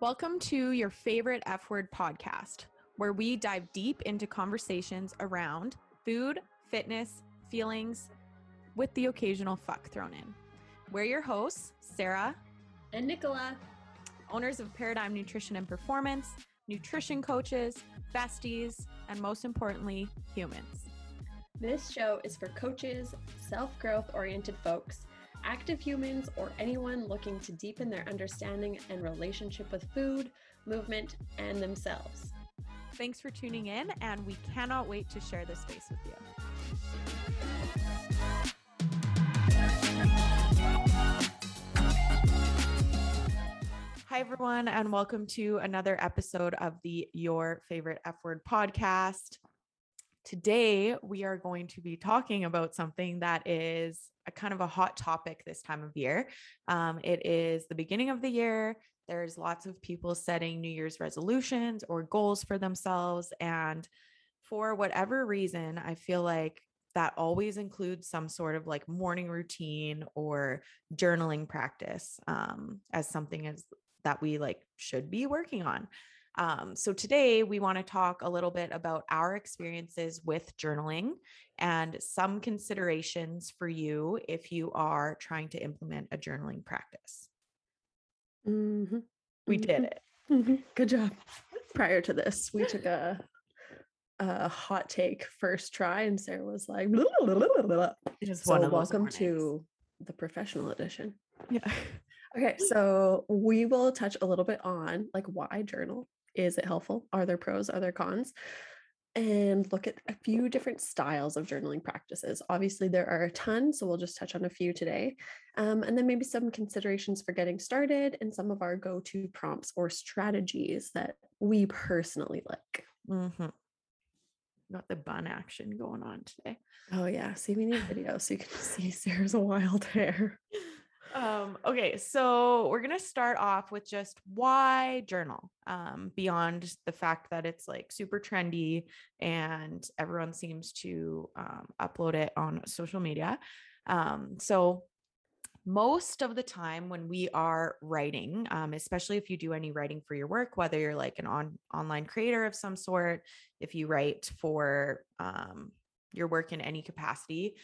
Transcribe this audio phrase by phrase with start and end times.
[0.00, 2.64] Welcome to your favorite F word podcast,
[2.96, 5.76] where we dive deep into conversations around
[6.06, 7.20] food, fitness,
[7.50, 8.08] feelings,
[8.76, 10.34] with the occasional fuck thrown in.
[10.90, 12.34] We're your hosts, Sarah
[12.94, 13.54] and Nicola,
[14.32, 16.28] owners of Paradigm Nutrition and Performance,
[16.66, 20.86] nutrition coaches, besties, and most importantly, humans.
[21.60, 25.00] This show is for coaches, self growth oriented folks
[25.50, 30.30] active humans, or anyone looking to deepen their understanding and relationship with food,
[30.64, 32.30] movement, and themselves.
[32.94, 36.12] Thanks for tuning in, and we cannot wait to share this space with you.
[44.06, 49.38] Hi, everyone, and welcome to another episode of the Your Favorite F Word podcast.
[50.30, 54.66] Today, we are going to be talking about something that is a kind of a
[54.68, 56.28] hot topic this time of year.
[56.68, 58.76] Um, it is the beginning of the year.
[59.08, 63.32] There's lots of people setting New Year's resolutions or goals for themselves.
[63.40, 63.88] And
[64.44, 66.62] for whatever reason, I feel like
[66.94, 70.62] that always includes some sort of like morning routine or
[70.94, 73.64] journaling practice um, as something as
[74.04, 75.88] that we like should be working on.
[76.40, 81.10] Um, so today we want to talk a little bit about our experiences with journaling
[81.58, 87.28] and some considerations for you if you are trying to implement a journaling practice.
[88.48, 89.00] Mm-hmm.
[89.46, 89.66] We mm-hmm.
[89.66, 90.00] did it.
[90.32, 90.54] Mm-hmm.
[90.74, 91.10] Good job.
[91.74, 93.20] Prior to this, we took a
[94.18, 97.90] a hot take first try, and Sarah was like, blah, blah, blah,
[98.34, 99.62] so welcome to
[100.06, 101.14] the professional edition.
[101.50, 101.60] Yeah.
[102.36, 107.06] Okay, so we will touch a little bit on like why journal is it helpful?
[107.12, 107.70] Are there pros?
[107.70, 108.32] Are there cons?
[109.16, 112.42] And look at a few different styles of journaling practices.
[112.48, 115.16] Obviously, there are a ton, so we'll just touch on a few today.
[115.56, 119.26] Um, and then maybe some considerations for getting started and some of our go to
[119.32, 122.84] prompts or strategies that we personally like.
[123.08, 123.46] Mm-hmm.
[124.72, 126.58] Got the bun action going on today.
[126.92, 127.34] Oh, yeah.
[127.34, 130.38] See, we need video so you can see Sarah's wild hair.
[131.14, 135.50] Um, okay, so we're gonna start off with just why journal.
[135.66, 138.84] Um, beyond the fact that it's like super trendy
[139.20, 143.38] and everyone seems to um, upload it on social media.
[143.86, 144.84] Um, so
[145.66, 150.00] most of the time when we are writing, um, especially if you do any writing
[150.00, 153.22] for your work, whether you're like an on online creator of some sort,
[153.60, 155.72] if you write for um,
[156.12, 157.56] your work in any capacity,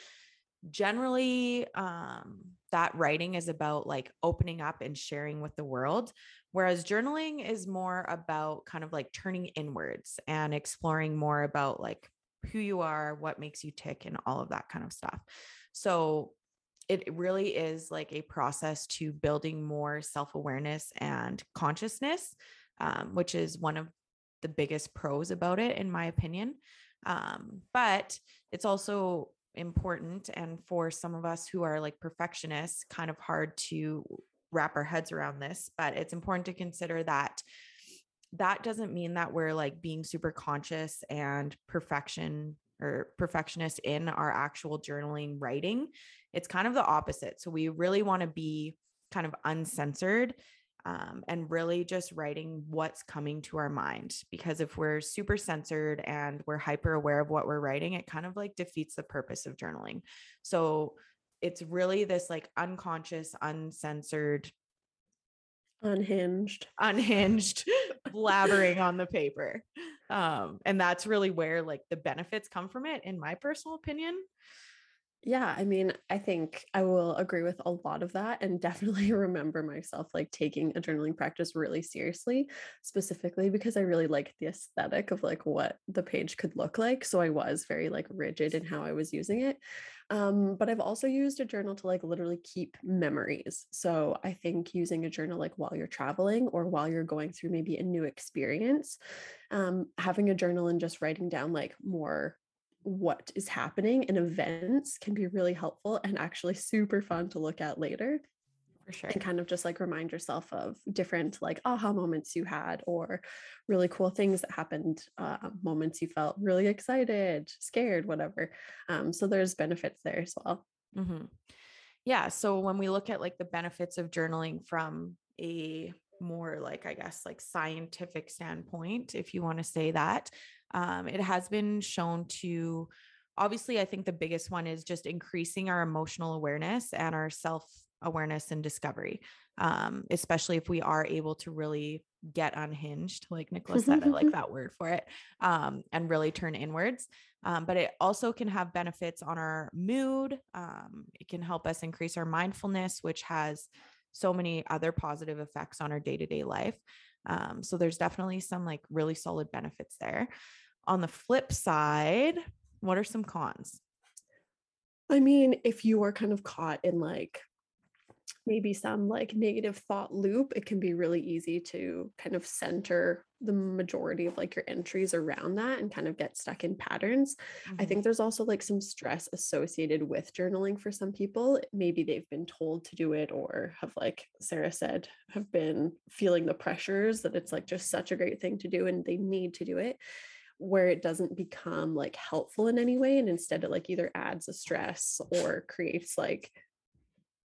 [0.70, 2.40] generally um,
[2.76, 6.12] that writing is about like opening up and sharing with the world
[6.52, 12.08] whereas journaling is more about kind of like turning inwards and exploring more about like
[12.52, 15.20] who you are what makes you tick and all of that kind of stuff.
[15.72, 16.32] So
[16.88, 22.34] it really is like a process to building more self-awareness and consciousness
[22.80, 23.88] um, which is one of
[24.42, 26.54] the biggest pros about it in my opinion.
[27.04, 28.18] Um, but
[28.52, 33.56] it's also important and for some of us who are like perfectionists kind of hard
[33.56, 34.04] to
[34.52, 37.42] wrap our heads around this but it's important to consider that
[38.32, 44.30] that doesn't mean that we're like being super conscious and perfection or perfectionist in our
[44.30, 45.88] actual journaling writing.
[46.32, 47.40] It's kind of the opposite.
[47.40, 48.76] So we really want to be
[49.10, 50.34] kind of uncensored
[50.86, 54.14] um, and really just writing what's coming to our mind.
[54.30, 58.24] Because if we're super censored and we're hyper aware of what we're writing, it kind
[58.24, 60.02] of like defeats the purpose of journaling.
[60.42, 60.94] So
[61.42, 64.48] it's really this like unconscious, uncensored,
[65.82, 67.68] unhinged, unhinged
[68.08, 69.64] blabbering on the paper.
[70.08, 74.16] Um, and that's really where like the benefits come from it, in my personal opinion.
[75.28, 79.10] Yeah, I mean, I think I will agree with a lot of that and definitely
[79.12, 82.48] remember myself like taking a journaling practice really seriously,
[82.82, 87.04] specifically because I really liked the aesthetic of like what the page could look like.
[87.04, 89.58] So I was very like rigid in how I was using it.
[90.10, 93.66] Um, but I've also used a journal to like literally keep memories.
[93.72, 97.50] So I think using a journal like while you're traveling or while you're going through
[97.50, 98.96] maybe a new experience,
[99.50, 102.36] um, having a journal and just writing down like more
[102.86, 107.60] what is happening in events can be really helpful and actually super fun to look
[107.60, 108.20] at later.
[108.86, 109.10] For sure.
[109.10, 113.20] And kind of just like remind yourself of different like aha moments you had or
[113.66, 118.52] really cool things that happened, uh, moments you felt really excited, scared, whatever.
[118.88, 120.64] Um, so there's benefits there as well.
[120.96, 121.24] Mm-hmm.
[122.04, 122.28] Yeah.
[122.28, 126.94] So when we look at like the benefits of journaling from a more like i
[126.94, 130.30] guess like scientific standpoint if you want to say that
[130.76, 132.88] um, it has been shown to
[133.36, 137.64] obviously i think the biggest one is just increasing our emotional awareness and our self
[138.02, 139.20] awareness and discovery,
[139.58, 144.30] um, especially if we are able to really get unhinged, like Nicola's said, I like
[144.32, 145.04] that word for it,
[145.40, 147.08] um, and really turn inwards.
[147.44, 150.38] Um, but it also can have benefits on our mood.
[150.54, 153.68] Um, it can help us increase our mindfulness, which has
[154.12, 156.74] so many other positive effects on our day to day life.
[157.26, 160.28] Um, so there's definitely some like really solid benefits there.
[160.86, 162.38] On the flip side,
[162.80, 163.80] what are some cons?
[165.10, 167.40] I mean, if you are kind of caught in like
[168.46, 173.24] maybe some like negative thought loop, it can be really easy to kind of center
[173.40, 177.36] the majority of like your entries around that and kind of get stuck in patterns.
[177.66, 177.76] Mm-hmm.
[177.80, 181.60] I think there's also like some stress associated with journaling for some people.
[181.72, 186.46] Maybe they've been told to do it or have, like Sarah said, have been feeling
[186.46, 189.54] the pressures that it's like just such a great thing to do and they need
[189.54, 189.98] to do it
[190.58, 194.48] where it doesn't become like helpful in any way and instead it like either adds
[194.48, 196.50] a stress or creates like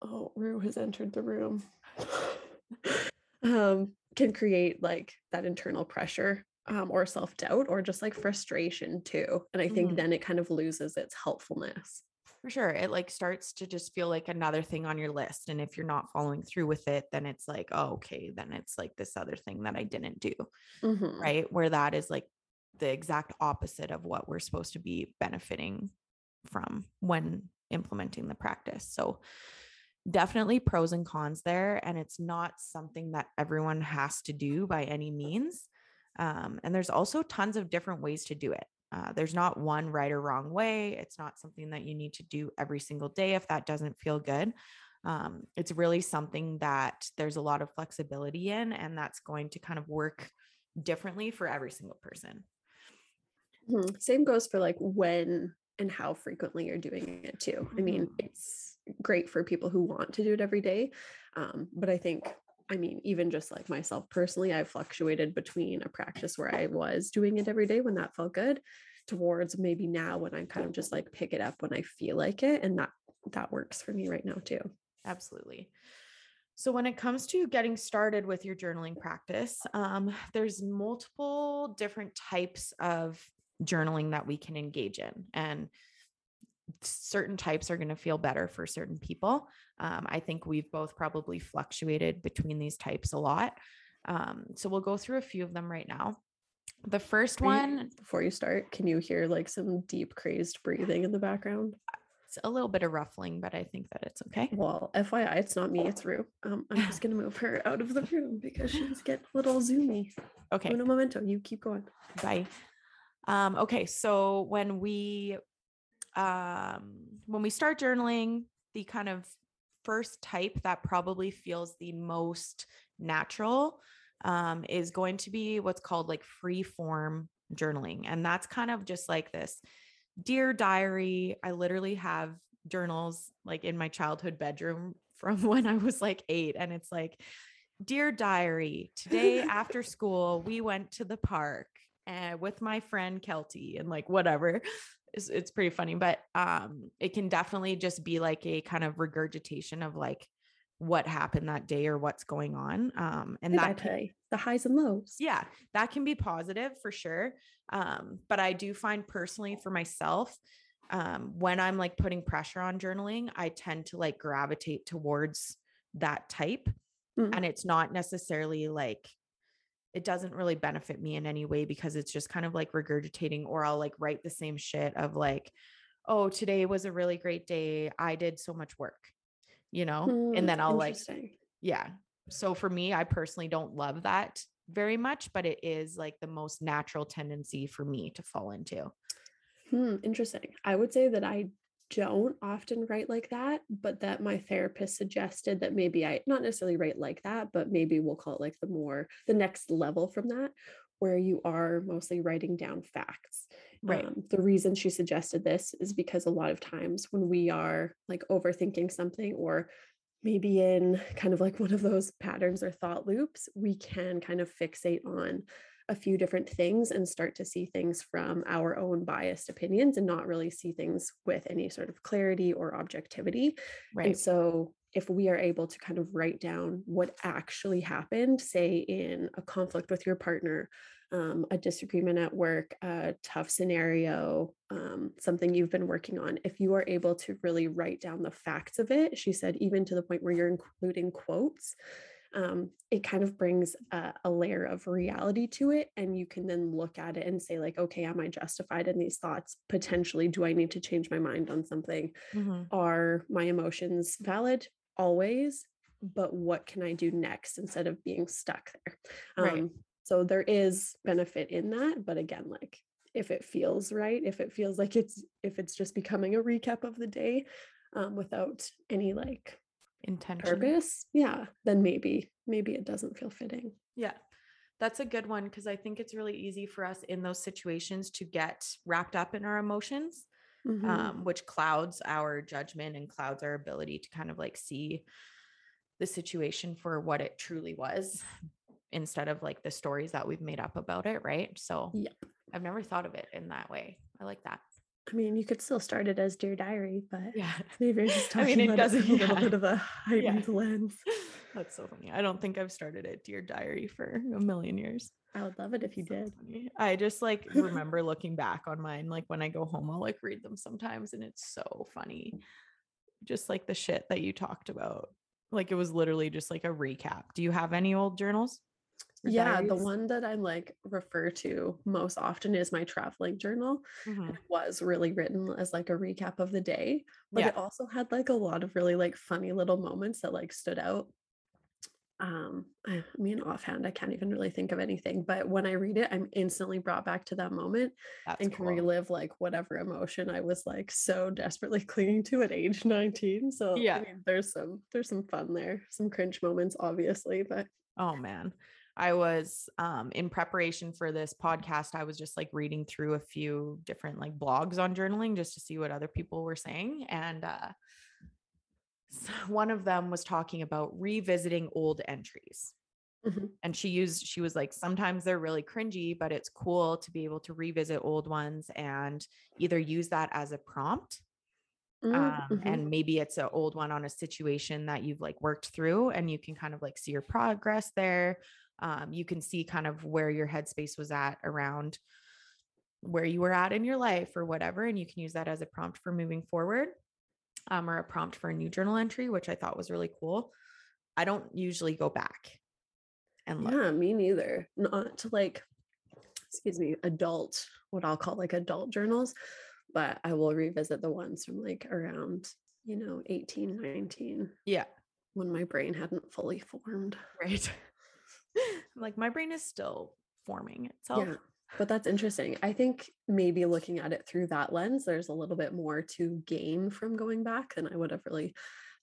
[0.03, 1.63] oh rue has entered the room
[3.43, 9.41] um can create like that internal pressure um, or self-doubt or just like frustration too
[9.53, 9.95] and i think mm-hmm.
[9.95, 12.03] then it kind of loses its helpfulness
[12.41, 15.59] for sure it like starts to just feel like another thing on your list and
[15.59, 18.95] if you're not following through with it then it's like oh okay then it's like
[18.97, 20.33] this other thing that i didn't do
[20.83, 21.19] mm-hmm.
[21.19, 22.25] right where that is like
[22.79, 25.89] the exact opposite of what we're supposed to be benefiting
[26.47, 28.87] from when implementing the practice.
[28.89, 29.19] So,
[30.09, 31.79] definitely pros and cons there.
[31.85, 35.67] And it's not something that everyone has to do by any means.
[36.17, 38.65] Um, and there's also tons of different ways to do it.
[38.91, 40.97] Uh, there's not one right or wrong way.
[40.97, 44.19] It's not something that you need to do every single day if that doesn't feel
[44.19, 44.53] good.
[45.05, 49.59] Um, it's really something that there's a lot of flexibility in, and that's going to
[49.59, 50.29] kind of work
[50.81, 52.43] differently for every single person.
[53.69, 53.95] Mm-hmm.
[53.99, 57.51] Same goes for like when and how frequently you're doing it too.
[57.51, 57.79] Mm-hmm.
[57.79, 58.25] I mean, mm-hmm.
[58.25, 60.91] it's great for people who want to do it every day.
[61.35, 62.33] Um, but I think,
[62.69, 67.11] I mean, even just like myself personally, I've fluctuated between a practice where I was
[67.11, 68.61] doing it every day when that felt good
[69.07, 72.15] towards maybe now when I'm kind of just like pick it up when I feel
[72.15, 72.63] like it.
[72.63, 72.89] And that
[73.31, 74.59] that works for me right now too.
[75.05, 75.69] Absolutely.
[76.55, 82.15] So, when it comes to getting started with your journaling practice, um, there's multiple different
[82.15, 83.17] types of
[83.63, 85.25] journaling that we can engage in.
[85.33, 85.69] And
[86.81, 89.47] certain types are going to feel better for certain people.
[89.79, 93.57] Um, I think we've both probably fluctuated between these types a lot.
[94.05, 96.17] Um, so we'll go through a few of them right now.
[96.87, 101.11] The first one, before you start, can you hear like some deep, crazed breathing in
[101.11, 101.75] the background?
[102.25, 104.49] It's a little bit of ruffling, but I think that it's okay.
[104.51, 106.25] Well, FYI, it's not me, it's Rue.
[106.43, 109.59] Um, I'm just gonna move her out of the room because she's getting a little
[109.59, 110.11] zoomy.
[110.51, 110.73] Okay.
[110.73, 111.83] Uno momento, you keep going.
[112.23, 112.47] Bye.
[113.29, 115.37] Um, okay, so when we
[116.15, 116.95] um,
[117.27, 119.23] when we start journaling, the kind of
[119.83, 122.65] first type that probably feels the most
[122.97, 123.81] natural
[124.25, 128.83] um, is going to be what's called like free form journaling, and that's kind of
[128.83, 129.61] just like this
[130.21, 131.37] dear diary.
[131.43, 132.33] I literally have
[132.67, 137.15] journals like in my childhood bedroom from when I was like eight, and it's like.
[137.81, 141.67] Dear diary, today after school, we went to the park
[142.09, 144.61] and with my friend Kelty and like whatever.
[145.13, 148.99] It's, it's pretty funny, but um, it can definitely just be like a kind of
[148.99, 150.27] regurgitation of like
[150.77, 152.91] what happened that day or what's going on.
[152.95, 155.15] Um, and that can, the highs and lows.
[155.19, 157.33] Yeah, that can be positive for sure.
[157.71, 160.35] Um, but I do find personally for myself,
[160.91, 165.57] um, when I'm like putting pressure on journaling, I tend to like gravitate towards
[165.95, 166.69] that type.
[167.19, 167.33] Mm-hmm.
[167.33, 169.07] And it's not necessarily like
[169.93, 173.45] it doesn't really benefit me in any way because it's just kind of like regurgitating
[173.45, 175.51] or I'll like write the same shit of like
[176.07, 177.91] oh today was a really great day.
[177.97, 178.97] I did so much work
[179.71, 180.07] you know?
[180.09, 180.97] Mm, and then I'll like
[181.61, 181.87] yeah.
[182.29, 186.27] So for me I personally don't love that very much but it is like the
[186.27, 188.91] most natural tendency for me to fall into.
[189.69, 190.53] Hmm interesting.
[190.63, 191.49] I would say that I
[191.89, 196.77] don't often write like that, but that my therapist suggested that maybe I not necessarily
[196.77, 200.29] write like that, but maybe we'll call it like the more the next level from
[200.29, 200.51] that,
[200.99, 203.47] where you are mostly writing down facts.
[203.81, 204.05] Right.
[204.05, 207.95] Um, the reason she suggested this is because a lot of times when we are
[208.07, 209.69] like overthinking something or
[210.21, 214.41] maybe in kind of like one of those patterns or thought loops, we can kind
[214.41, 215.43] of fixate on
[215.89, 220.05] a few different things and start to see things from our own biased opinions and
[220.05, 223.55] not really see things with any sort of clarity or objectivity.
[223.93, 224.07] Right.
[224.07, 228.77] And so if we are able to kind of write down what actually happened, say
[228.77, 230.69] in a conflict with your partner,
[231.11, 236.59] um, a disagreement at work, a tough scenario, um, something you've been working on, if
[236.59, 239.95] you are able to really write down the facts of it, she said, even to
[239.95, 241.75] the point where you're including quotes,
[242.35, 245.89] um, it kind of brings a, a, layer of reality to it.
[245.97, 248.99] And you can then look at it and say, like, okay, am I justified in
[248.99, 249.57] these thoughts?
[249.67, 252.11] Potentially, do I need to change my mind on something?
[252.35, 252.63] Mm-hmm.
[252.71, 254.67] Are my emotions valid?
[254.97, 255.65] Always.
[256.01, 258.97] But what can I do next instead of being stuck there?
[259.37, 259.69] Um, right.
[260.03, 262.05] So there is benefit in that.
[262.05, 262.77] But again, like,
[263.13, 266.83] if it feels right, if it feels like it's, if it's just becoming a recap
[266.83, 267.45] of the day
[267.95, 269.57] um, without any like
[270.03, 270.49] intention.
[270.49, 271.05] Purpose?
[271.13, 273.71] Yeah then maybe maybe it doesn't feel fitting.
[273.95, 274.13] Yeah
[274.79, 278.09] that's a good one because i think it's really easy for us in those situations
[278.09, 280.25] to get wrapped up in our emotions
[280.67, 280.89] mm-hmm.
[280.89, 285.03] um, which clouds our judgment and clouds our ability to kind of like see
[285.99, 288.23] the situation for what it truly was
[288.91, 291.51] instead of like the stories that we've made up about it right?
[291.57, 292.13] So yep.
[292.53, 293.97] i've never thought of it in that way.
[294.21, 294.59] I like that
[295.11, 298.31] I mean, you could still start it as Dear Diary, but yeah, maybe you're just
[298.31, 300.53] talking I mean, it does a little bit of a heightened yeah.
[300.53, 300.93] lens.
[301.55, 302.11] That's so funny.
[302.13, 305.11] I don't think I've started it Dear Diary for a million years.
[305.35, 306.33] I would love it if you so did.
[306.33, 306.69] Funny.
[306.77, 309.09] I just like remember looking back on mine.
[309.09, 312.39] Like when I go home, I'll like read them sometimes, and it's so funny.
[313.23, 315.09] Just like the shit that you talked about.
[315.51, 317.23] Like it was literally just like a recap.
[317.33, 318.59] Do you have any old journals?
[319.23, 319.69] Yeah diaries?
[319.69, 324.29] the one that i like refer to most often is my traveling journal mm-hmm.
[324.29, 327.49] it was really written as like a recap of the day but yeah.
[327.49, 330.79] it also had like a lot of really like funny little moments that like stood
[330.79, 331.07] out
[332.21, 335.97] um I mean offhand I can't even really think of anything but when I read
[335.97, 337.93] it I'm instantly brought back to that moment
[338.27, 338.75] That's and can cool.
[338.75, 343.77] relive like whatever emotion I was like so desperately clinging to at age 19 so
[343.77, 348.17] yeah I mean, there's some there's some fun there some cringe moments obviously but oh
[348.17, 348.51] man
[348.99, 353.19] I was um, in preparation for this podcast, I was just like reading through a
[353.19, 357.05] few different like blogs on journaling just to see what other people were saying.
[357.07, 357.69] And uh,
[359.47, 362.73] one of them was talking about revisiting old entries.
[363.25, 363.45] Mm-hmm.
[363.63, 367.23] And she used, she was like, sometimes they're really cringy, but it's cool to be
[367.23, 369.25] able to revisit old ones and
[369.57, 371.19] either use that as a prompt
[372.03, 372.53] mm, mm-hmm.
[372.53, 376.11] um, and maybe it's an old one on a situation that you've like worked through
[376.11, 378.37] and you can kind of like see your progress there
[378.81, 381.97] um, you can see kind of where your headspace was at around
[383.01, 384.85] where you were at in your life or whatever.
[384.85, 386.89] And you can use that as a prompt for moving forward
[387.69, 390.51] um, or a prompt for a new journal entry, which I thought was really cool.
[391.15, 392.51] I don't usually go back
[393.47, 393.73] and look.
[393.73, 394.67] Yeah, me neither.
[394.77, 395.61] Not to like,
[396.47, 399.33] excuse me, adult, what I'll call like adult journals,
[399.93, 402.47] but I will revisit the ones from like around,
[402.85, 404.49] you know, 18, 19.
[404.65, 404.85] Yeah.
[405.33, 407.17] When my brain hadn't fully formed.
[407.41, 407.69] Right.
[408.95, 410.13] like my brain is still
[410.45, 411.27] forming itself.
[411.27, 411.35] Yeah,
[411.77, 412.57] but that's interesting.
[412.63, 416.41] I think maybe looking at it through that lens, there's a little bit more to
[416.45, 418.55] gain from going back than I would have really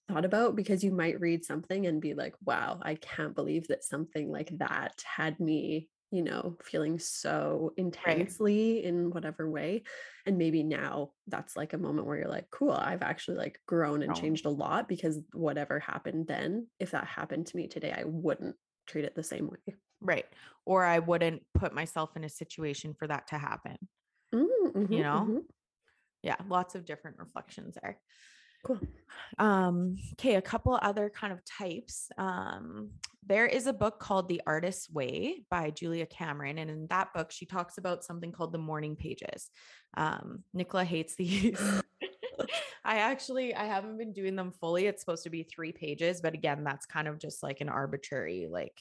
[0.07, 3.83] thought about because you might read something and be like, wow, I can't believe that
[3.83, 8.85] something like that had me, you know, feeling so intensely right.
[8.85, 9.83] in whatever way.
[10.25, 14.01] And maybe now that's like a moment where you're like, cool, I've actually like grown
[14.01, 18.03] and changed a lot because whatever happened then, if that happened to me today, I
[18.05, 18.55] wouldn't
[18.87, 19.75] treat it the same way.
[20.01, 20.25] Right.
[20.65, 23.77] Or I wouldn't put myself in a situation for that to happen.
[24.33, 25.25] Mm-hmm, you know?
[25.27, 25.37] Mm-hmm.
[26.23, 27.99] Yeah, lots of different reflections there.
[28.65, 28.79] Cool.
[29.37, 32.09] Um, okay, a couple other kind of types.
[32.17, 32.91] Um,
[33.25, 36.57] there is a book called The Artist's Way by Julia Cameron.
[36.57, 39.49] And in that book, she talks about something called the morning pages.
[39.95, 41.59] Um, Nicola hates these.
[42.85, 44.85] I actually I haven't been doing them fully.
[44.85, 48.47] It's supposed to be 3 pages, but again, that's kind of just like an arbitrary
[48.49, 48.79] like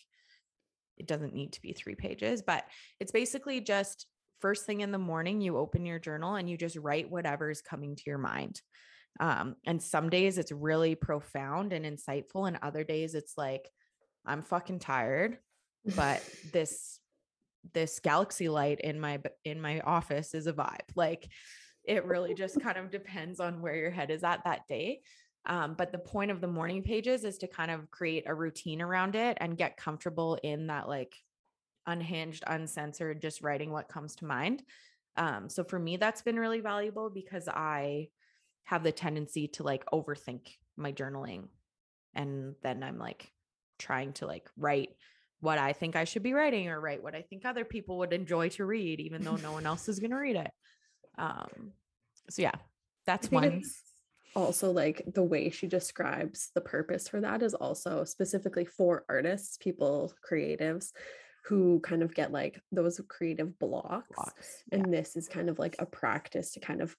[0.99, 2.65] it doesn't need to be 3 pages, but
[3.01, 4.07] it's basically just
[4.41, 7.97] first thing in the morning you open your journal and you just write whatever's coming
[7.97, 8.61] to your mind.
[9.19, 13.71] Um, and some days it's really profound and insightful and other days it's like
[14.27, 15.39] I'm fucking tired,
[15.97, 16.23] but
[16.53, 17.01] this
[17.75, 20.89] this galaxy light in my in my office is a vibe.
[20.95, 21.29] Like
[21.87, 25.01] it really just kind of depends on where your head is at that day.
[25.47, 28.83] Um, but the point of the morning pages is to kind of create a routine
[28.83, 31.15] around it and get comfortable in that like
[31.87, 34.63] unhinged, uncensored, just writing what comes to mind.
[35.17, 38.09] Um, so for me, that's been really valuable because I
[38.65, 41.45] have the tendency to like overthink my journaling.
[42.15, 43.31] And then I'm like
[43.79, 44.91] trying to like write
[45.41, 48.13] what I think I should be writing or write what I think other people would
[48.13, 50.51] enjoy to read, even though no one else is going to read it.
[51.19, 51.73] Um,
[52.29, 52.55] so yeah,
[53.07, 53.63] that's one.
[54.35, 59.57] Also, like the way she describes the purpose for that is also specifically for artists,
[59.57, 60.93] people, creatives
[61.47, 64.15] who kind of get like those creative blocks.
[64.15, 64.63] Blocks.
[64.71, 64.79] Yeah.
[64.79, 66.95] And this is kind of like a practice to kind of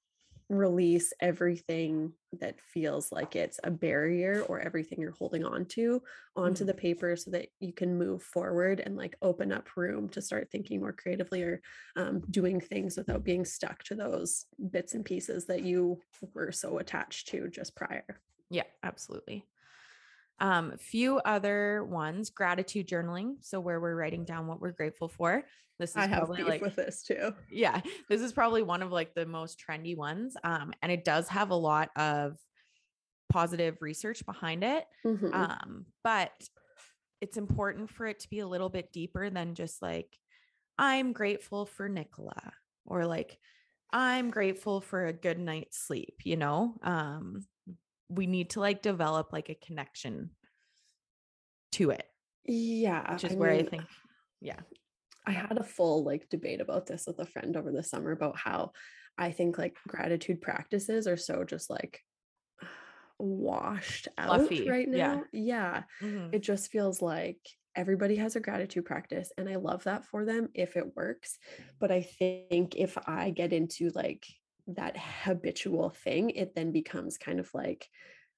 [0.50, 6.02] release everything that feels like it's a barrier or everything you're holding on to
[6.38, 6.66] onto Mhm.
[6.66, 10.50] the paper so that you can move forward and like open up room to start
[10.50, 11.62] thinking more creatively or
[11.98, 16.02] um, doing things without being stuck to those bits and pieces that you
[16.34, 18.06] were so attached to just prior.
[18.50, 19.46] Yeah, absolutely.
[20.40, 23.36] Um, few other ones, gratitude journaling.
[23.42, 25.44] So where we're writing down what we're grateful for.
[25.80, 27.34] This is I have beef like with this too.
[27.52, 30.36] yeah, this is probably one of like the most trendy ones.
[30.44, 32.38] Um, and it does have a lot of
[33.30, 34.86] positive research behind it.
[35.06, 35.34] Mhm.
[35.34, 36.32] Um, but
[37.22, 40.18] it's important for it to be a little bit deeper than just like,
[40.78, 42.54] I'm grateful for Nicola
[42.86, 43.38] or like,
[43.92, 46.76] I'm grateful for a good night's sleep, you know?
[46.84, 47.46] Um,
[48.10, 50.32] we need to like develop like a connection
[51.74, 52.06] to it,
[52.46, 53.84] yeah, which is I where I think,
[54.42, 54.60] yeah.
[55.26, 58.38] I had a full like debate about this with a friend over the summer about
[58.38, 58.72] how
[59.18, 62.00] I think like gratitude practices are so just like
[63.20, 65.16] washed out Fluffy, right yeah.
[65.16, 65.24] now.
[65.34, 65.84] Yeah.
[66.02, 66.34] Mhm.
[66.34, 67.40] It just feels like
[67.76, 71.38] everybody has a gratitude practice and I love that for them if it works.
[71.80, 74.26] But I think if I get into like
[74.68, 77.88] that habitual thing, it then becomes kind of like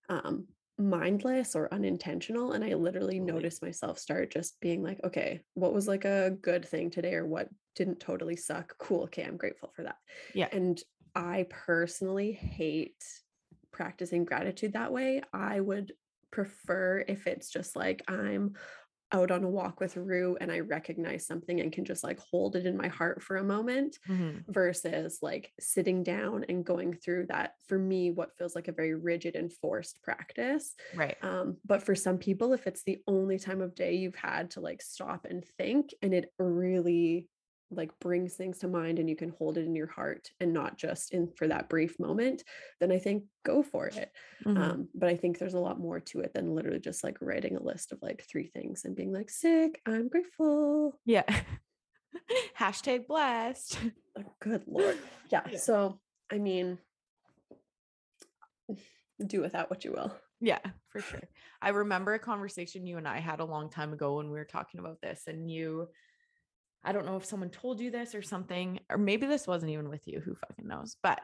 [0.09, 0.47] um
[0.79, 5.87] mindless or unintentional and I literally notice myself start just being like, okay, what was
[5.89, 8.75] like a good thing today or what didn't totally suck?
[8.77, 9.03] Cool.
[9.03, 9.97] Okay, I'm grateful for that.
[10.33, 10.47] Yeah.
[10.53, 10.81] And
[11.13, 13.03] I personally hate
[13.71, 15.21] practicing gratitude that way.
[15.33, 15.93] I would
[16.31, 18.53] prefer if it's just like I'm
[19.11, 22.55] out on a walk with Rue and I recognize something and can just like hold
[22.55, 24.45] it in my heart for a moment Mhm.
[24.47, 28.95] versus like sitting down and going through that for me what feels like a very
[28.95, 31.17] rigid and forced practice Right.
[31.21, 34.61] um, but for some people if it's the only time of day you've had to
[34.61, 37.29] like stop and think and it really
[37.71, 40.77] like brings things to mind and you can hold it in your heart and not
[40.77, 42.43] just in for that brief moment
[42.79, 44.11] then i think go for it
[44.45, 44.57] Mhm.
[44.57, 47.55] um, but i think there's a lot more to it than literally just like writing
[47.55, 51.23] a list of like three things and being like sick i'm grateful yeah.
[52.59, 53.79] Hashtag blessed.
[54.17, 54.97] Oh, good lord
[55.31, 55.57] yeah, Yeah.
[55.59, 55.99] so
[56.31, 56.77] i mean
[59.25, 61.21] do without what you will Yeah, for sure.
[61.61, 64.45] I remember a conversation you and I had a long time ago when we were
[64.45, 65.89] talking about this, and you,
[66.83, 69.89] I don't know if someone told you this or something, or maybe this wasn't even
[69.89, 70.19] with you.
[70.19, 70.95] Who fucking knows?
[71.01, 71.21] But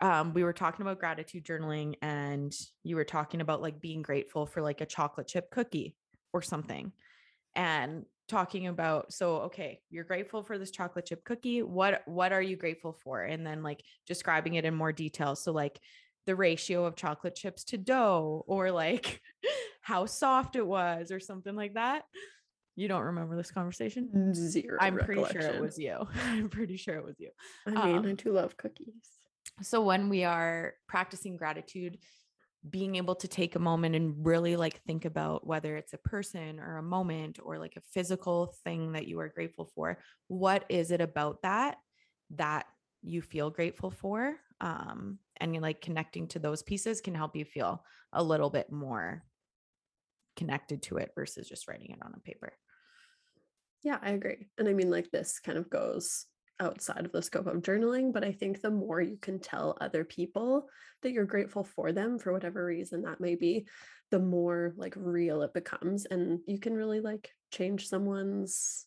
[0.00, 2.52] um, we were talking about gratitude journaling, and
[2.82, 5.96] you were talking about like being grateful for like a chocolate chip cookie
[6.32, 6.92] or something,
[7.54, 12.40] and talking about so okay you're grateful for this chocolate chip cookie what what are
[12.40, 15.78] you grateful for and then like describing it in more detail so like
[16.26, 19.20] the ratio of chocolate chips to dough or like
[19.82, 22.04] how soft it was or something like that.
[22.76, 24.32] You don't remember this conversation?
[24.34, 26.06] zero I'm pretty sure it was you.
[26.26, 27.30] I'm pretty sure it was you.
[27.66, 28.94] i mean i um, do love cookies
[29.60, 31.98] So when we are practicing gratitude,
[32.68, 36.60] being able to take a moment and really like think about whether it's a person
[36.60, 40.90] or a moment or like a physical thing that you are grateful for, what is
[40.90, 41.78] it about that
[42.30, 42.66] that
[43.02, 44.36] you feel grateful for?
[44.60, 49.24] Um, and like connecting to those pieces can help you feel a little bit more
[50.36, 52.52] connected to it versus just writing it on a paper.
[53.82, 54.48] Yeah, I agree.
[54.58, 56.26] And I mean, like, this kind of goes
[56.60, 60.04] outside of the scope of journaling, but I think the more you can tell other
[60.04, 60.68] people
[61.02, 63.66] that you're grateful for them for whatever reason that may be,
[64.10, 66.04] the more like real it becomes.
[66.06, 68.86] And you can really like change someone's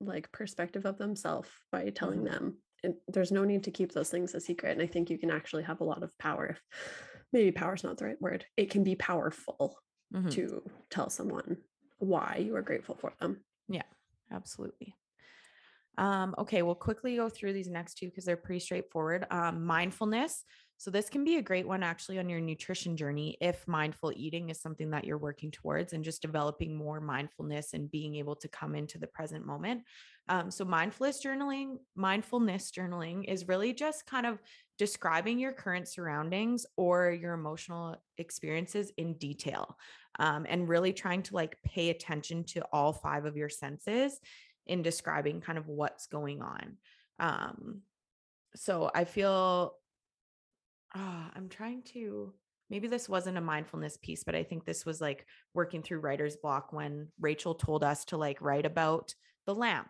[0.00, 2.24] like perspective of themselves by telling Mhm.
[2.24, 2.58] them.
[2.84, 4.72] And there's no need to keep those things a secret.
[4.72, 6.62] And I think you can actually have a lot of power if
[7.32, 8.46] maybe power is not the right word.
[8.56, 9.78] It can be powerful
[10.12, 10.30] Mhm.
[10.32, 11.58] to tell someone
[11.98, 13.44] why you are grateful for them.
[13.68, 13.82] Yeah,
[14.30, 14.94] absolutely.
[15.98, 19.26] Um, okay, we'll quickly go through these next two because they're pretty straightforward.
[19.30, 20.44] Um, mindfulness.
[20.78, 24.48] So, this can be a great one actually on your nutrition journey if mindful eating
[24.48, 28.48] is something that you're working towards and just developing more mindfulness and being able to
[28.48, 29.82] come into the present moment.
[30.28, 34.40] Um, so, mindfulness journaling, mindfulness journaling is really just kind of
[34.78, 39.76] describing your current surroundings or your emotional experiences in detail
[40.18, 44.20] um, and really trying to like pay attention to all five of your senses
[44.66, 46.76] in describing kind of what's going on.
[47.18, 47.80] Um,
[48.54, 49.74] so I feel
[50.94, 52.32] ah, I'm trying to
[52.70, 56.36] maybe this wasn't a mindfulness piece, but I think this was like working through writer's
[56.36, 59.14] block when Rachel told us to like write about
[59.46, 59.88] the lamp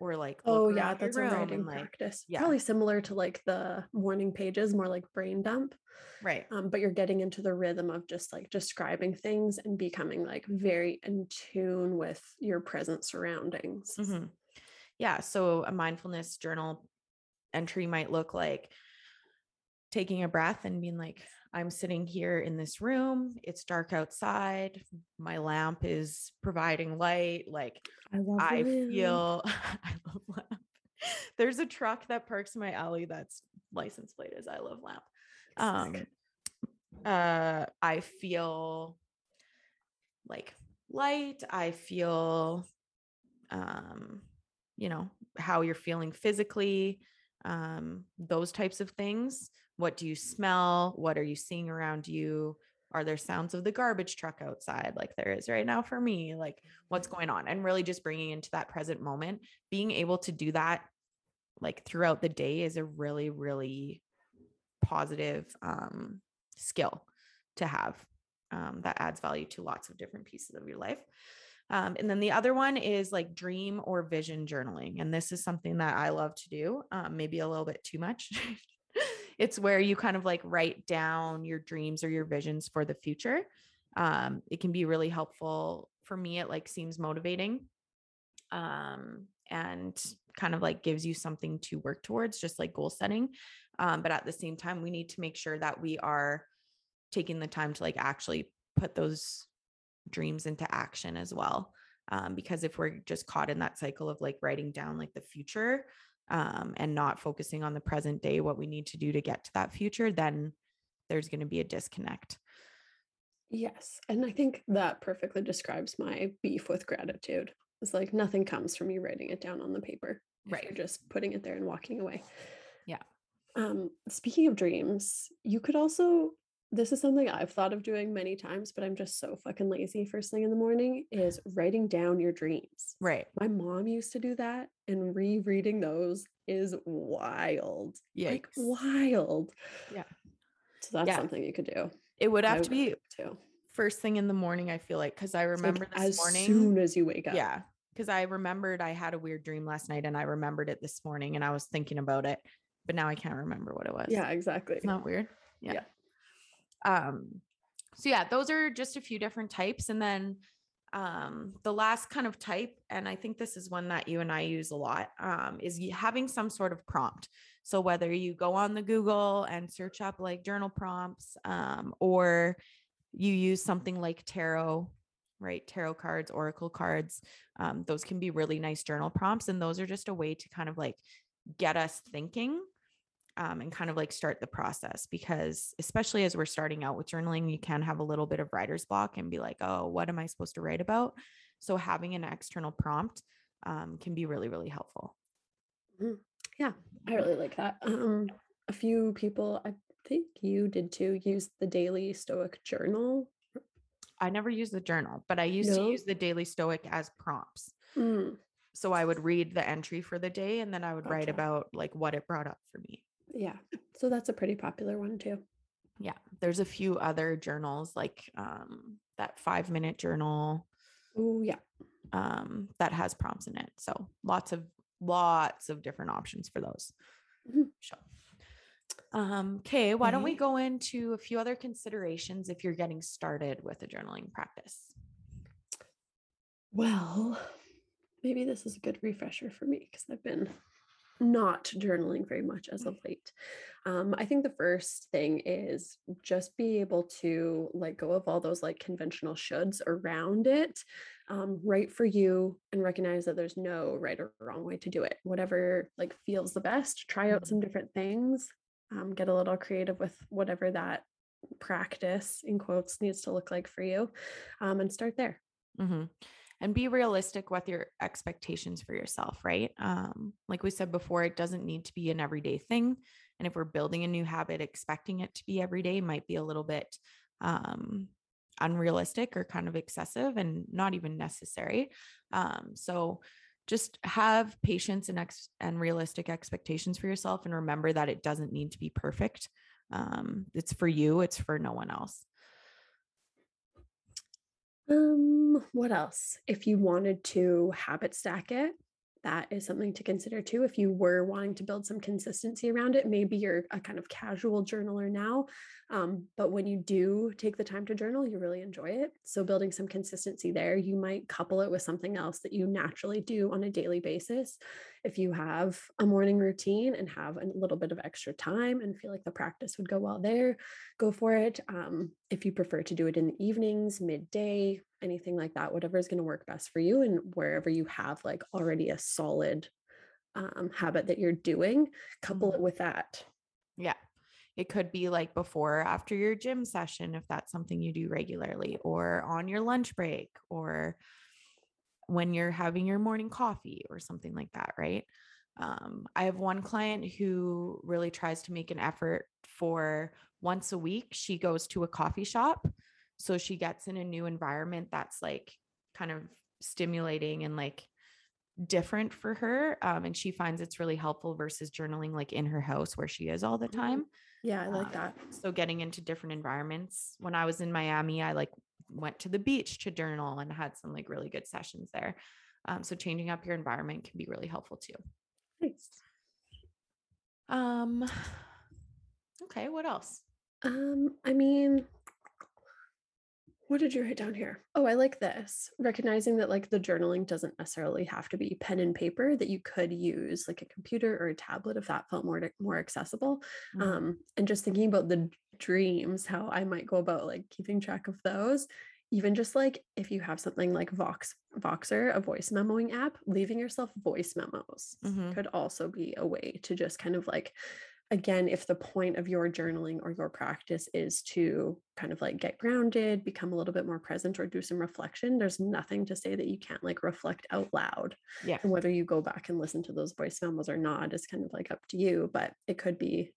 [0.00, 2.24] or like Oh yeah, that's a writing like practice.
[2.28, 2.40] yeah.
[2.40, 5.74] Probably similar to like the morning pages, more like brain dump.
[6.22, 10.24] right Um, but you're getting into the rhythm of just like describing things and becoming
[10.24, 13.94] like very in tune with your present surroundings.
[13.98, 14.30] Mhm.
[14.98, 15.20] Yeah.
[15.20, 16.88] So a mindfulness journal
[17.52, 18.70] entry might look like
[19.90, 23.34] taking a breath and being like, I'm sitting here in this room.
[23.42, 24.82] It's dark outside.
[25.18, 27.46] My lamp is providing light.
[27.48, 29.42] Like I I feel,
[29.84, 30.62] I love lamp.
[31.36, 35.02] There's a truck that parks in my alley that's license plate is I love lamp.
[35.56, 36.06] Um,
[37.04, 38.96] uh, I feel
[40.28, 40.54] like
[40.90, 41.42] light.
[41.50, 42.66] I feel,
[43.50, 44.22] um,
[44.76, 47.00] you know, how you're feeling physically,
[47.44, 49.50] um, those types of things.
[49.80, 50.92] What do you smell?
[50.96, 52.56] What are you seeing around you?
[52.92, 56.34] Are there sounds of the garbage truck outside, like there is right now for me?
[56.34, 57.48] Like, what's going on?
[57.48, 59.40] And really just bringing into that present moment,
[59.70, 60.82] being able to do that
[61.60, 64.02] like throughout the day is a really, really
[64.84, 66.20] positive um,
[66.56, 67.02] skill
[67.56, 67.96] to have
[68.50, 70.98] um, that adds value to lots of different pieces of your life.
[71.70, 75.00] Um, and then the other one is like dream or vision journaling.
[75.00, 77.98] And this is something that I love to do, um, maybe a little bit too
[77.98, 78.30] much.
[79.40, 82.92] it's where you kind of like write down your dreams or your visions for the
[82.92, 83.40] future.
[83.96, 86.38] Um, it can be really helpful for me.
[86.38, 87.60] It like seems motivating
[88.52, 89.98] um, and
[90.38, 93.30] kind of like gives you something to work towards, just like goal setting.
[93.78, 96.44] Um, but at the same time, we need to make sure that we are
[97.10, 99.46] taking the time to like actually put those
[100.10, 101.72] dreams into action as well.
[102.12, 105.22] Um, because if we're just caught in that cycle of like writing down like the
[105.22, 105.86] future
[106.30, 109.44] um, and not focusing on the present day, what we need to do to get
[109.44, 110.52] to that future, then
[111.08, 112.38] there's going to be a disconnect.
[113.50, 113.98] Yes.
[114.08, 117.50] And I think that perfectly describes my beef with gratitude.
[117.82, 120.20] It's like nothing comes from you writing it down on the paper.
[120.48, 120.62] Right.
[120.64, 122.22] You're just putting it there and walking away.
[122.86, 123.02] Yeah.
[123.56, 126.30] Um, speaking of dreams, you could also
[126.72, 130.04] this is something I've thought of doing many times, but I'm just so fucking lazy
[130.04, 132.96] first thing in the morning is writing down your dreams.
[133.00, 133.26] Right.
[133.40, 137.96] My mom used to do that, and rereading those is wild.
[138.16, 139.50] Like wild.
[139.94, 140.04] Yeah.
[140.82, 141.16] So that's Yeah.
[141.16, 141.90] something you could do.
[142.18, 143.36] It would I have to would be too.
[143.72, 146.46] first thing in the morning, I feel like, because I like remember this as morning.
[146.46, 147.34] soon as you wake up.
[147.34, 147.62] Yeah.
[147.92, 151.04] Because I remembered I had a weird dream last night and I remembered it this
[151.04, 152.38] morning and I was thinking about it,
[152.86, 154.06] but now I can't remember what it was.
[154.08, 154.76] Yeah, exactly.
[154.76, 155.28] It's not weird.
[155.60, 155.72] Yeah.
[155.74, 155.80] Yeah.
[156.84, 157.40] Um,
[157.94, 159.88] so yeah, those are just a few different types.
[159.88, 160.36] And then
[160.92, 164.32] um the last kind of type, and I think this is one that you and
[164.32, 167.28] I use a lot, um, is having some sort of prompt.
[167.62, 172.56] So whether you go on the Google and search up like journal prompts, um, or
[173.12, 174.90] you use something like tarot,
[175.38, 175.66] right?
[175.66, 177.22] Tarot cards, oracle cards.
[177.58, 179.48] Um, those can be really nice journal prompts.
[179.48, 180.96] And those are just a way to kind of like
[181.58, 182.60] get us thinking
[183.36, 187.08] um, and kind of like start the process because especially as we're starting out with
[187.08, 190.08] journaling you can have a little bit of writer's block and be like oh what
[190.08, 191.14] am i supposed to write about?
[191.58, 193.22] So having an external prompt
[193.66, 195.14] um, can be really really helpful.
[196.58, 196.72] Yeah,
[197.06, 197.76] I really like that.
[197.82, 198.28] Um,
[198.68, 199.74] a few people, I
[200.06, 203.28] think you did too, use the daily Stoic journal.
[204.20, 207.72] i never use the journal but i used to use the daily stoic as prompts.
[207.96, 208.36] Mm,
[208.74, 211.68] so i would read the entry for the day and then i would write about
[211.72, 213.02] like what it brought up for me
[213.34, 213.56] yeah,
[213.96, 215.38] so that's a pretty popular one too.
[215.98, 220.66] yeah there's a few other journals like um, that five minute journal
[221.16, 221.56] Oh yeah,
[222.12, 223.70] um, that has prompts in it.
[223.76, 224.62] So lots of
[225.00, 226.92] lots of different options for those.
[227.50, 227.70] Mhm.
[227.80, 227.96] So,
[229.12, 233.58] um, okay, why don't we go into a few other considerations if you're getting started
[233.64, 234.78] with a journaling practice?
[236.72, 237.38] Well,
[238.22, 240.48] maybe this is a good refresher for me because I've been
[241.20, 243.32] not journaling very much as of late.
[243.86, 248.40] Um, I think the first thing is just be able to let go of all
[248.40, 250.80] those like conventional shoulds around it,
[251.28, 255.02] um, right for you, and recognize that there's no right or wrong way to do
[255.04, 255.18] it.
[255.24, 257.08] Whatever like feels the best.
[257.08, 257.46] Try out Mhm.
[257.46, 258.48] some different things.
[258.92, 261.04] Um, get a little creative with whatever that
[261.60, 264.12] practice in quotes needs to look like for you,
[264.60, 265.40] um, and start there.
[265.78, 266.04] hmm
[266.60, 269.72] And be realistic with your expectations for yourself, right?
[269.78, 272.96] Um, like we said before, it doesn't need to be an everyday thing.
[273.38, 276.36] And if we're building a new habit, expecting it to be every day might be
[276.36, 276.94] a little bit
[277.40, 278.08] um,
[278.60, 281.90] unrealistic or kind of excessive and not even necessary.
[282.32, 283.20] Um, so
[283.66, 288.52] just have patience and ex- and realistic expectations for yourself, and remember that it doesn't
[288.52, 289.48] need to be perfect.
[289.92, 291.20] Um, it's for you.
[291.20, 292.26] It's for no one else.
[294.90, 296.38] Um, what else?
[296.46, 298.72] If you wanted to habit stack it,
[299.22, 300.62] that is something to consider too.
[300.62, 304.08] If you were wanting to build some consistency around it, maybe you're a kind of
[304.08, 305.46] casual journaler now.
[305.90, 309.10] Um, but when you do take the time to journal, you really enjoy it.
[309.24, 313.20] So, building some consistency there, you might couple it with something else that you naturally
[313.20, 314.56] do on a daily basis.
[315.02, 318.96] If you have a morning routine and have a little bit of extra time and
[318.96, 320.58] feel like the practice would go well there,
[320.98, 321.58] go for it.
[321.68, 325.98] Um, if you prefer to do it in the evenings, midday, anything like that, whatever
[325.98, 329.68] is going to work best for you, and wherever you have like already a solid
[330.34, 331.88] um, habit that you're doing,
[332.22, 332.56] couple mm-hmm.
[332.56, 333.24] it with that.
[333.76, 333.94] Yeah.
[334.56, 338.78] It could be like before after your gym session, if that's something you do regularly,
[338.82, 340.96] or on your lunch break, or
[342.06, 345.04] when you're having your morning coffee, or something like that, right?
[345.58, 350.78] Um, I have one client who really tries to make an effort for once a
[350.78, 352.66] week, she goes to a coffee shop.
[353.20, 355.52] So she gets in a new environment that's like
[355.94, 356.22] kind of
[356.60, 357.86] stimulating and like
[358.66, 359.78] different for her.
[359.82, 363.28] Um, and she finds it's really helpful versus journaling like in her house where she
[363.28, 363.80] is all the mm-hmm.
[363.80, 364.06] time.
[364.42, 365.14] Yeah, I like um, that.
[365.30, 367.14] So getting into different environments.
[367.18, 368.50] When I was in Miami, I like
[368.88, 372.16] went to the beach to journal and had some like really good sessions there.
[372.66, 374.94] Um, so changing up your environment can be really helpful too.
[375.60, 375.88] Nice.
[377.50, 378.08] Um
[379.42, 380.22] okay, what else?
[380.62, 381.84] Um, I mean,
[383.70, 384.64] what did you write down here?
[384.74, 385.70] Oh, I like this.
[385.78, 389.60] Recognizing that like the journaling doesn't necessarily have to be pen and paper, that you
[389.60, 393.44] could use like a computer or a tablet if that felt more more accessible.
[393.76, 393.82] Mm-hmm.
[393.82, 398.08] Um, and just thinking about the dreams, how I might go about like keeping track
[398.08, 398.66] of those.
[399.12, 403.58] Even just like if you have something like Vox Voxer, a voice memoing app, leaving
[403.58, 405.30] yourself voice memos mm-hmm.
[405.30, 407.52] could also be a way to just kind of like
[408.10, 412.38] again, if the point of your journaling or your practice is to kind of like
[412.38, 416.16] get grounded, become a little bit more present, or do some reflection, there's nothing to
[416.16, 418.16] say that you can't like reflect out loud.
[418.44, 418.58] Yeah.
[418.62, 421.44] And whether you go back and listen to those voice memos or not is kind
[421.44, 423.32] of like up to you, but it could be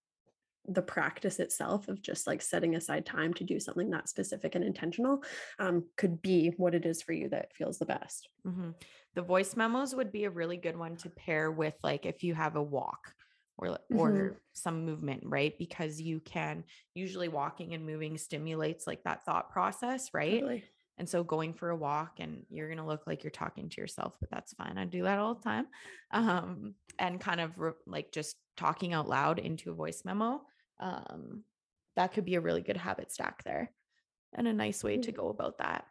[0.68, 4.64] the practice itself of just like setting aside time to do something that specific and
[4.64, 5.22] intentional
[5.60, 8.30] um, could be what it is for you that feels the best.
[8.48, 8.70] Mm-hmm.
[9.14, 12.34] The voice memos would be a really good one to pair with, like, if you
[12.34, 13.14] have a walk
[13.58, 13.98] or mm-hmm.
[13.98, 16.64] or some movement right because you can
[16.94, 20.64] usually walking and moving stimulates like that thought process right totally.
[20.98, 23.82] and so going for a walk and you're going to look like you're talking to
[23.82, 25.68] yourself but that's fine i do that all the time
[26.12, 30.42] um and kind of re- like just talking out loud into a voice memo
[30.80, 31.44] um
[31.96, 33.72] that could be a really good habit stack there
[34.36, 35.86] and a nice way to go about that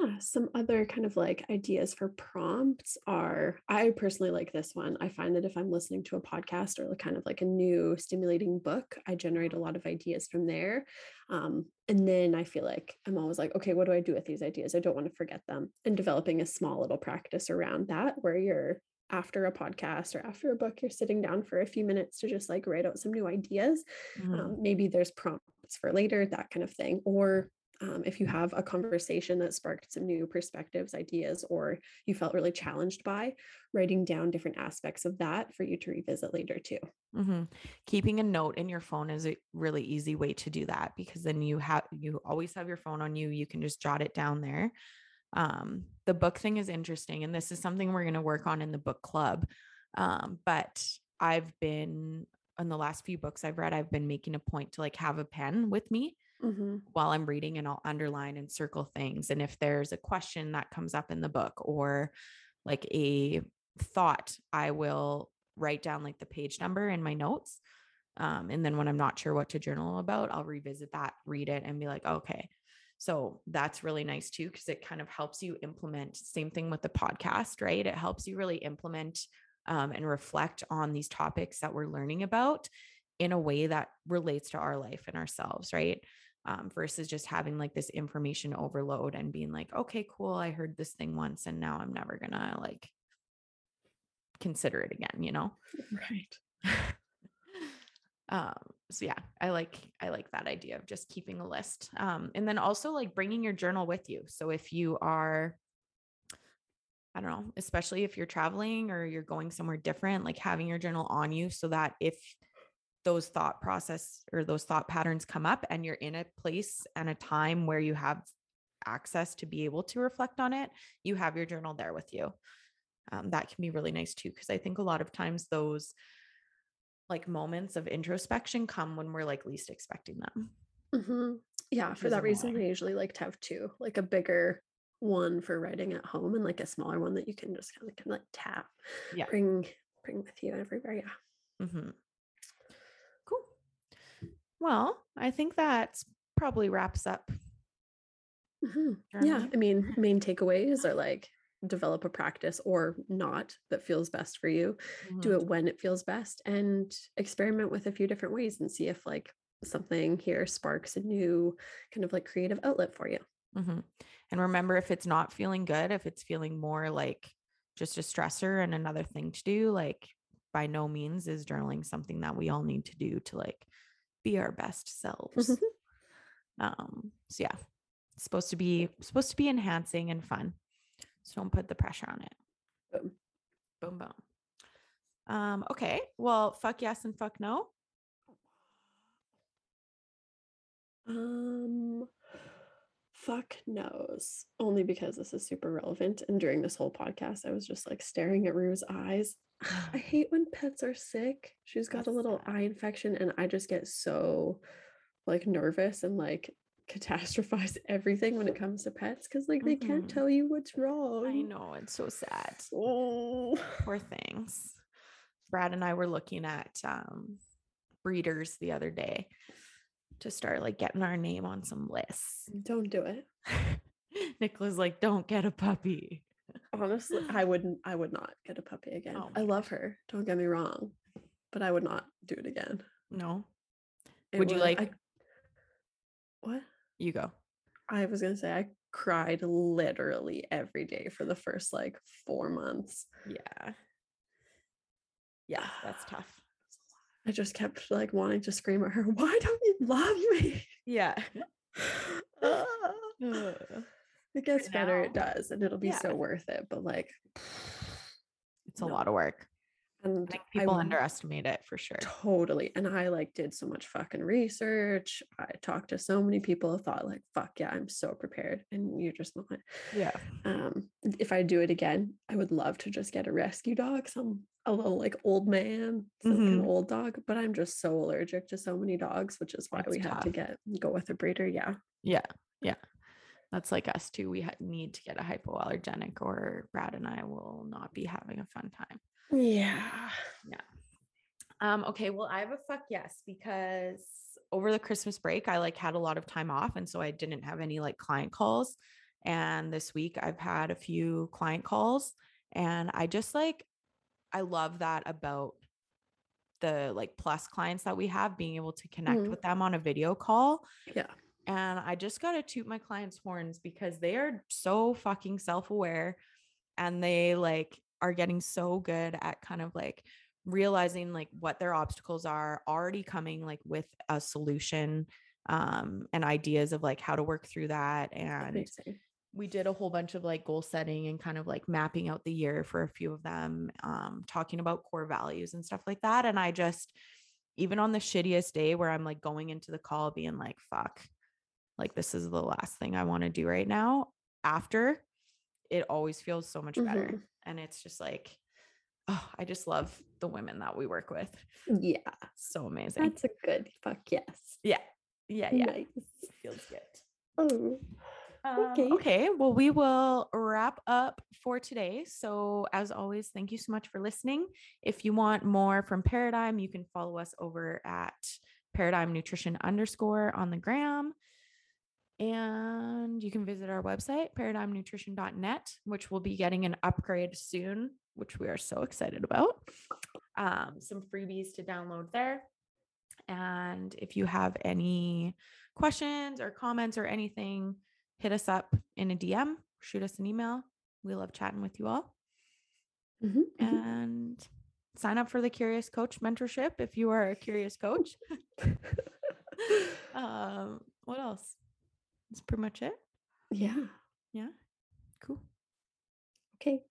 [0.00, 4.96] yeah, some other kind of like ideas for prompts are I personally like this one.
[5.00, 7.96] I find that if I'm listening to a podcast or kind of like a new
[7.98, 10.84] stimulating book, I generate a lot of ideas from there.
[11.30, 14.24] Um, and then I feel like I'm always like, okay, what do I do with
[14.24, 14.74] these ideas?
[14.74, 15.70] I don't want to forget them.
[15.84, 18.80] And developing a small little practice around that where you're
[19.10, 22.28] after a podcast or after a book, you're sitting down for a few minutes to
[22.28, 23.84] just like write out some new ideas.
[24.20, 24.34] Mm-hmm.
[24.34, 25.42] Um, maybe there's prompts
[25.80, 27.00] for later, that kind of thing.
[27.04, 27.48] Or
[27.80, 32.34] um, if you have a conversation that sparked some new perspectives, ideas, or you felt
[32.34, 33.34] really challenged by,
[33.72, 36.78] writing down different aspects of that for you to revisit later too.
[37.14, 37.42] Mm-hmm.
[37.86, 41.22] Keeping a note in your phone is a really easy way to do that because
[41.22, 43.28] then you have you always have your phone on you.
[43.28, 44.72] You can just jot it down there.
[45.34, 48.60] Um, the book thing is interesting, and this is something we're going to work on
[48.60, 49.46] in the book club.
[49.96, 50.82] Um, but
[51.20, 52.26] I've been
[52.60, 55.18] in the last few books I've read, I've been making a point to like have
[55.18, 56.76] a pen with me mm-hmm.
[56.92, 59.30] while I'm reading and I'll underline and circle things.
[59.30, 62.12] And if there's a question that comes up in the book or
[62.64, 63.40] like a
[63.78, 67.60] thought, I will write down like the page number in my notes.
[68.16, 71.48] Um, and then when I'm not sure what to journal about, I'll revisit that, read
[71.48, 72.48] it, and be like, okay.
[72.98, 76.16] So that's really nice too, because it kind of helps you implement.
[76.16, 77.86] Same thing with the podcast, right?
[77.86, 79.20] It helps you really implement
[79.66, 82.68] um, and reflect on these topics that we're learning about
[83.20, 86.02] in a way that relates to our life and ourselves, right?
[86.44, 90.76] Um, versus just having like this information overload and being like, okay, cool, I heard
[90.76, 92.88] this thing once and now I'm never gonna like
[94.40, 95.52] consider it again, you know?
[96.10, 96.36] Right.
[98.30, 98.54] um
[98.90, 102.46] so yeah i like i like that idea of just keeping a list um and
[102.46, 105.56] then also like bringing your journal with you so if you are
[107.14, 110.78] i don't know especially if you're traveling or you're going somewhere different like having your
[110.78, 112.16] journal on you so that if
[113.08, 117.08] those thought process or those thought patterns come up and you're in a place and
[117.08, 118.20] a time where you have
[118.84, 120.68] access to be able to reflect on it,
[121.04, 122.30] you have your journal there with you.
[123.10, 125.94] Um, that can be really nice too, because I think a lot of times those
[127.08, 130.50] like moments of introspection come when we're like least expecting them.
[130.94, 131.32] Mm-hmm.
[131.70, 134.62] Yeah, for that reason, I usually like to have two, like a bigger
[135.00, 137.90] one for writing at home and like a smaller one that you can just kind
[137.90, 138.66] of like tap.
[139.16, 139.24] Yeah.
[139.30, 139.66] Bring
[140.04, 140.92] bring with you everywhere.
[140.92, 141.66] Yeah.
[141.66, 141.88] Mm-hmm.
[144.60, 146.02] Well, I think that
[146.36, 147.30] probably wraps up.
[148.64, 149.02] Mhm.
[149.20, 149.46] Yeah.
[149.52, 151.30] I mean, main takeaways are like
[151.66, 154.76] develop a practice or not that feels best for you.
[155.20, 155.38] Do Mhm.
[155.38, 159.04] it when it feels best and experiment with a few different ways and see if
[159.06, 159.30] like
[159.64, 161.56] something here sparks a new
[161.92, 163.18] kind of like creative outlet for you.
[163.56, 163.84] Mhm.
[164.30, 167.34] And remember, if it's not feeling good, if it's feeling more like
[167.76, 170.08] just a stressor and another thing to do, like
[170.52, 173.66] by no means is journaling something that we all need to do to like
[174.30, 175.58] be our best selves.
[176.60, 177.52] Um, so yeah,
[178.16, 180.54] it's supposed to be supposed to be enhancing and fun.
[181.22, 182.34] So don't put the pressure on it.
[182.90, 183.12] Boom.
[183.80, 185.36] Boom boom.
[185.36, 186.00] Um, okay.
[186.16, 187.68] Well, fuck yes and fuck no.
[191.08, 192.08] Um,
[193.28, 194.46] fuck knows.
[194.58, 196.22] Only because this is super relevant.
[196.28, 199.36] And during this whole podcast, I was just like staring at Rue's eyes.
[199.92, 201.54] I hate when pets are sick.
[201.66, 202.54] She's got That's a little sad.
[202.56, 204.60] eye infection, and I just get so
[205.26, 206.54] like nervous and like
[206.90, 210.14] catastrophize everything when it comes to pets because like they can't Mhm.
[210.14, 211.26] tell you what's wrong.
[211.26, 212.56] I know it's so sad.
[212.74, 213.58] Oh.
[213.84, 214.72] Poor things.
[215.50, 217.36] Brad and I were looking at um
[218.02, 219.28] breeders the other day
[220.20, 222.48] to start like getting our name on some lists.
[222.54, 223.26] Mm, don't do it.
[224.40, 226.22] Nicola's like, don't get a puppy.
[226.72, 227.78] Honestly, I wouldn't.
[227.84, 229.16] I would not get a puppy again.
[229.16, 229.96] Oh I love her.
[230.10, 230.90] Don't get me wrong,
[231.52, 232.80] but I would not do it again.
[233.10, 233.44] No,
[234.32, 234.90] It Would you like- I,
[236.40, 236.62] what?
[236.98, 237.30] you go.
[237.88, 243.06] I was gonna say I cried literally every day for the first like four months.
[243.26, 243.72] Yeah.
[245.48, 246.37] Yeah, that's tough.
[247.28, 251.14] I just kept like wanting to scream at her, "Why don't you love me?" Yeah.
[252.40, 252.64] Ah.
[254.32, 255.00] It gets better.
[255.02, 255.98] It does, and it'll be Yeah.
[255.98, 256.68] so worth it.
[256.70, 257.10] But like,
[258.68, 258.92] It's a No.
[258.94, 259.48] lot of work.
[260.04, 261.98] And I people w- underestimate it for sure.
[262.00, 262.72] Totally.
[262.76, 265.22] And I like did so much fucking research.
[265.38, 268.64] I talked to so many people, thought like, fuck yeah, I'm so prepared.
[268.70, 269.46] And you're just not.
[269.94, 270.12] Yeah.
[270.44, 270.84] Um,
[271.18, 274.40] if I do it again, I would love to just get a rescue dog, some
[274.66, 276.68] a little like old man, some kind of Mhm.
[276.68, 277.22] old dog.
[277.26, 280.20] But I'm just so allergic to so many dogs, which is why That's we had
[280.20, 281.46] to get go with a breeder.
[281.46, 281.76] Yeah.
[282.02, 282.26] Yeah.
[282.60, 282.74] Yeah.
[283.50, 284.28] That's like us too.
[284.28, 288.46] We need to get a hypoallergenic or Brad and I will not be having a
[288.52, 289.00] fun time.
[289.30, 290.10] Yeah.
[290.48, 290.60] Yeah.
[291.60, 294.00] Um, okay, well, I have a fuck yes because
[294.52, 297.10] over the Christmas break, I like had a lot of time off, and so I
[297.10, 298.76] didn't have any like client calls.
[299.24, 302.14] And this week, I've had a few client calls,
[302.52, 303.64] and I just like,
[304.32, 305.54] I love that about
[306.60, 309.30] the like plus clients that we have being able to connect Mhm.
[309.30, 310.64] with them on a video call.
[310.94, 311.06] Yeah.
[311.46, 315.70] And I just got to toot my clients' horns because they are so fucking self
[315.70, 316.16] aware
[316.76, 320.04] and they like are getting so good at kind of like
[320.44, 325.06] realizing like what their obstacles are, already coming like with a solution
[325.50, 328.54] um and ideas of like how to work through that and
[329.34, 332.22] we did a whole bunch of like goal setting and kind of like mapping out
[332.24, 336.00] the year for a few of them um talking about core values and stuff like
[336.02, 336.92] that and i just
[337.56, 341.00] even on the shittiest day where i'm like going into the call being like fuck
[341.78, 344.08] like this is the last thing i want to do right now
[344.44, 345.02] after
[345.70, 347.22] it always feels so much better Mhm.
[347.48, 348.30] And it's just like
[349.08, 351.34] oh i just love the women that we work with
[351.66, 351.98] Yeah.
[352.36, 354.22] so amazing That's a good fuck yes.
[354.62, 354.78] yeah
[355.28, 355.86] yeah yeah Nice.
[355.96, 356.80] it feels good
[357.40, 357.78] Oh.
[358.44, 358.88] Um, Okay.
[358.92, 359.28] okay.
[359.36, 362.04] Well, we will wrap up for today.
[362.06, 364.46] So, as always, thank you so much for listening.
[364.82, 368.14] If you want more from Paradigm, you can follow us over at
[368.74, 371.14] Paradigm Nutrition underscore on the gram.
[372.20, 378.40] And you can visit our website, paradigmnutrition.net, which will be getting an upgrade soon, which
[378.40, 379.60] we are so excited about.
[380.36, 382.42] Um, some freebies to download there.
[383.28, 385.36] And if you have any
[385.76, 387.76] questions or comments or anything,
[388.18, 390.62] hit us up in a DM, shoot us an email.
[391.04, 392.16] We love chatting with you all.
[393.22, 393.68] Mhm, mhm.
[393.68, 394.48] And
[394.96, 398.16] sign up for the Curious Coach mentorship if you are a curious coach.
[400.14, 401.54] um, what else?
[402.30, 402.92] That's pretty much it.
[403.50, 403.70] yeah.
[403.70, 403.84] Mm-hmm.
[404.32, 404.48] Yeah.
[405.20, 405.40] Cool.
[406.56, 406.82] Okay.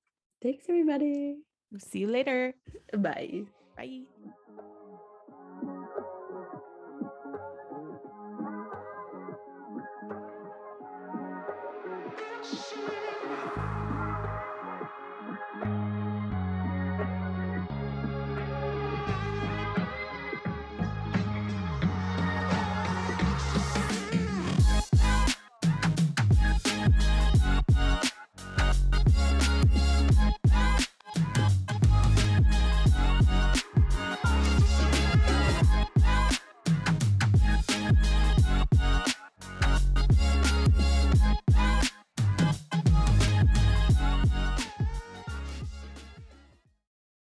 [0.41, 1.37] Thanks, everybody.
[1.71, 2.53] We'll see you later.
[2.97, 3.43] Bye.
[3.75, 4.01] Bye.